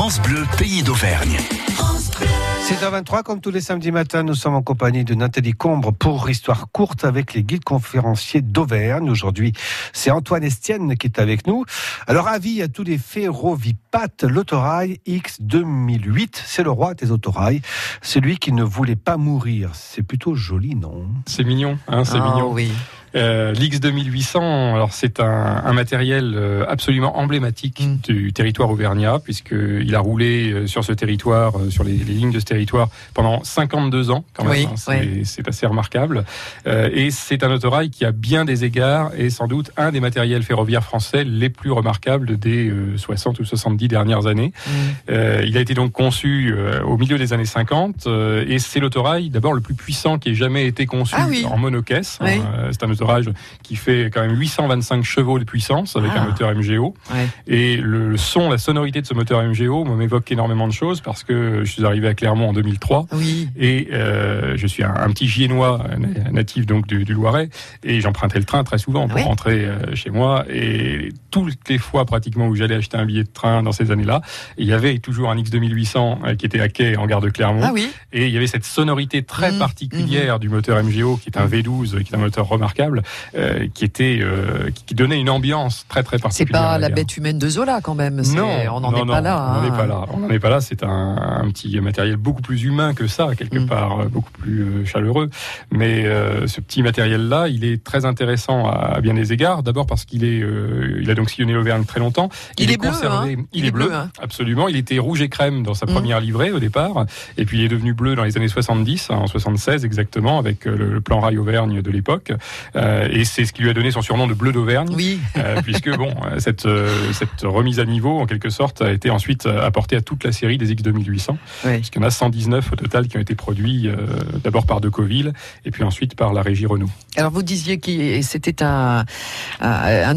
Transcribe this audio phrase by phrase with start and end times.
[0.00, 1.36] France Bleu, pays d'Auvergne.
[2.62, 5.92] C'est à 23 comme tous les samedis matins, nous sommes en compagnie de Nathalie Combre
[5.92, 9.10] pour Histoire courte avec les guides conférenciers d'Auvergne.
[9.10, 9.52] Aujourd'hui,
[9.92, 11.66] c'est Antoine Estienne qui est avec nous.
[12.06, 17.60] Alors, avis à tous les ferrovipates, l'autorail X 2008, c'est le roi des autorails,
[18.00, 19.72] celui qui ne voulait pas mourir.
[19.74, 21.08] C'est plutôt joli, non?
[21.26, 22.52] C'est mignon, hein, c'est Ah mignon.
[22.52, 22.72] oui.
[23.16, 27.96] Euh, L'X 2800, alors c'est un, un matériel euh, absolument emblématique Mm.
[28.08, 32.40] du territoire auvergnat, puisqu'il a roulé euh, sur ce territoire, sur les, les lignes de
[32.40, 34.52] ce territoire, pendant 52 ans, quand même.
[34.52, 34.74] Oui, hein.
[34.76, 35.44] c'est oui.
[35.46, 36.24] assez remarquable.
[36.66, 40.00] Euh, et c'est un autorail qui a bien des égards et sans doute un des
[40.00, 44.52] matériels ferroviaires français les plus remarquables des euh, 60 ou 70 dernières années.
[44.66, 44.70] Mm.
[45.10, 49.30] Euh, il a été donc conçu au milieu des années 50 euh, et c'est l'autorail
[49.30, 51.44] d'abord le plus puissant qui ait jamais été conçu Ah oui.
[51.50, 52.18] en monocaisse.
[52.20, 52.32] Oui.
[52.34, 52.44] hein.
[52.58, 52.88] Euh, c'est un
[53.62, 56.22] qui fait quand même 825 chevaux de puissance avec Ah.
[56.22, 56.94] un moteur MGO.
[57.12, 57.26] Ouais.
[57.46, 61.62] Et le son, la sonorité de ce moteur MGO m'évoque énormément de choses parce que
[61.64, 63.48] je suis arrivé à Clermont en 2003 Oui.
[63.58, 65.84] et euh, je suis un, un petit giennois
[66.32, 67.48] natif donc du, du Loiret
[67.84, 69.22] et j'empruntais le train très souvent pour Oui.
[69.24, 73.28] rentrer euh, chez moi et toutes les fois pratiquement où j'allais acheter un billet de
[73.32, 74.20] train dans ces années-là,
[74.58, 77.30] il y avait toujours un X 2800 euh, qui était à quai en gare de
[77.30, 77.88] Clermont Ah oui.
[78.12, 79.58] et il y avait cette sonorité très Mhm.
[79.58, 82.89] particulière du moteur MGO qui est un V12 qui est un moteur remarquable
[83.34, 86.62] euh, qui était euh, qui, donnait une ambiance très très C'est particulière.
[86.62, 88.22] pas à la bête humaine de Zola quand même.
[88.24, 89.54] c'est- Non, on n'en non, est pas là.
[89.56, 89.66] On n'en hein.
[89.74, 90.04] est pas là.
[90.12, 90.60] On n'en est pas là.
[90.60, 93.66] C'est un, un petit matériel beaucoup plus humain que ça, quelque Mm.
[93.66, 95.30] part, euh, beaucoup plus chaleureux.
[95.70, 96.04] Mais
[96.46, 99.62] ce petit matériel-là, il est très intéressant à, à bien des égards.
[99.62, 100.42] D'abord parce qu'il est,
[101.00, 102.28] il a donc sillonné l'Auvergne très longtemps.
[102.58, 103.24] Il est bleu, hein.
[103.52, 104.08] Il, est bleu, hein.
[104.22, 104.68] absolument.
[104.68, 105.90] Il était rouge et crème dans sa Mm.
[105.92, 109.14] première livrée au départ, et puis il est devenu bleu dans les années 70, hein,
[109.16, 112.32] en 76 exactement, avec le plan rail Auvergne de l'époque.
[112.80, 114.88] Euh, et c'est ce qui lui a donné son surnom de bleu d'Auvergne.
[114.94, 115.20] Oui.
[115.36, 116.66] Euh, puisque bon, euh, cette,
[117.12, 120.58] cette remise à niveau, en quelque sorte, a été ensuite apportée à toute la série
[120.58, 121.76] des X 2800, oui.
[121.76, 123.88] puisqu'il y en a 119 au total qui ont été produits
[124.42, 125.32] d'abord par Decoville
[125.64, 126.90] et puis ensuite par la régie Renault.
[127.16, 129.04] Alors vous disiez que c'était un,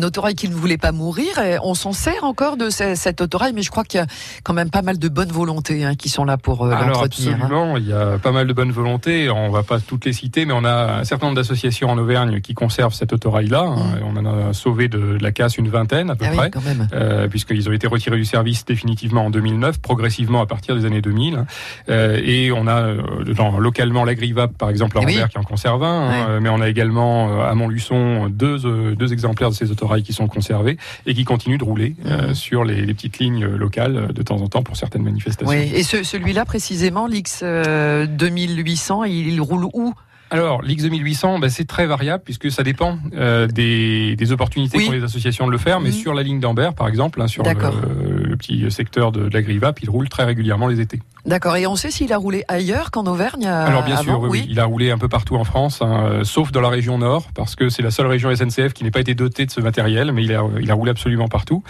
[0.03, 1.37] autorail qui ne voulait pas mourir.
[1.39, 4.07] Et on s'en sert encore de ce- cet autorail, mais je crois qu'il y a
[4.43, 7.31] quand même pas mal de bonnes volontés hein, qui sont là pour euh, Alors l'entretenir.
[7.31, 7.39] hein.
[7.41, 9.29] absolument, il y a pas mal de bonnes volontés.
[9.29, 12.41] On va pas toutes les citer, mais on a un certain nombre d'associations en Auvergne
[12.41, 13.61] qui conservent cet autorail-là.
[13.67, 13.99] hein.
[14.05, 16.29] On en a sauvé de, de la casse une vingtaine à peu Mm.
[16.31, 16.45] Ah près.
[16.45, 16.87] oui, quand même.
[16.93, 21.01] euh, puisqu'ils ont été retirés du service définitivement en 2009, progressivement à partir des années
[21.01, 21.45] 2000.
[21.89, 23.01] Euh, et on a euh,
[23.35, 25.17] dans, localement l'Agrivap, par exemple, à Eh oui.
[25.29, 29.55] Qui en conserve un, hein, mais on a également à Montluçon deux, deux exemplaires de
[29.55, 32.33] ces autorails qui sont conservés et qui continuent de rouler euh, Mhm.
[32.35, 35.49] sur les, les petites lignes locales de temps en temps pour certaines manifestations.
[35.57, 35.71] Oui.
[35.75, 39.93] Et ce- celui-là précisément, l'X euh, 2800, il, il roule où?
[40.33, 44.85] Alors, l'X 2800, bah, c'est très variable puisque ça dépend euh, des, des opportunités Oui.
[44.87, 45.79] qu'ont les associations de le faire.
[45.79, 45.95] Mais Mhm.
[45.95, 47.51] sur la ligne d'Ambert, par exemple, hein, sur le,
[48.29, 50.99] le petit secteur de, de l'Agrivap, il roule très régulièrement les étés.
[51.25, 51.55] D'accord.
[51.55, 54.45] Et on sait s'il a roulé ailleurs qu'en Auvergne euh, Alors bien sûr, oui, oui.
[54.49, 57.27] il a roulé un peu partout en France, hein, euh, sauf dans la région Nord,
[57.33, 60.11] parce que c'est la seule région SNCF qui n'est pas été dotée de ce matériel,
[60.11, 61.63] mais il a, il a roulé absolument partout.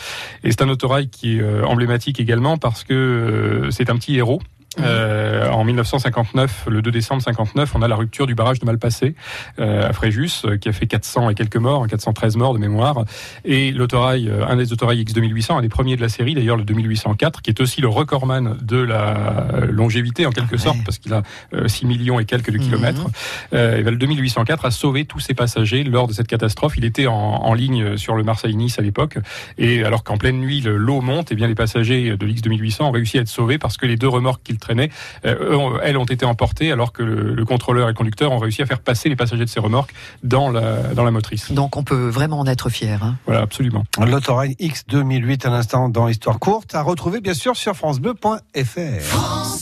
[0.44, 4.16] Et c'est un autorail qui est euh, emblématique également parce que euh, c'est un petit
[4.16, 4.42] héros.
[4.80, 5.23] Euh,
[5.64, 9.16] en 1959, le 2 décembre 59, on a la rupture du barrage de Malpassé
[9.60, 13.06] euh, à Fréjus, euh, qui a fait 400 et quelques morts, 413 morts de mémoire.
[13.46, 16.58] Et l'autorail, euh, un des autorails X 2800, un des premiers de la série, d'ailleurs
[16.58, 20.84] le 2804, qui est aussi le recordman de la longévité en quelque Ah sorte, ouais.
[20.86, 22.64] parce qu'il a euh, 6 millions et quelques de Mhm.
[22.66, 23.08] kilomètres.
[23.54, 26.74] Euh, et ben, le 2804 a sauvé tous ses passagers lors de cette catastrophe.
[26.78, 29.18] Il était en, en ligne sur le Marseille-Nice à l'époque,
[29.58, 32.90] et alors qu'en pleine nuit le- l'eau monte, et bien les passagers de l'X 2800
[32.90, 34.90] ont réussi à être sauvés parce que les deux remorques qu'ils traînaient,
[35.26, 38.38] euh, eux elles ont été emportées, alors que le, le contrôleur et le conducteur ont
[38.40, 39.94] réussi à faire passer les passagers de ces remorques
[40.24, 41.52] dans la dans la motrice.
[41.52, 43.04] Donc on peut vraiment en être fier.
[43.04, 43.16] hein.
[43.26, 43.84] Voilà, absolument.
[44.06, 49.60] L'autorail X 2008 à l'instant dans l'histoire courte, à retrouver bien sûr sur francebleu.fr.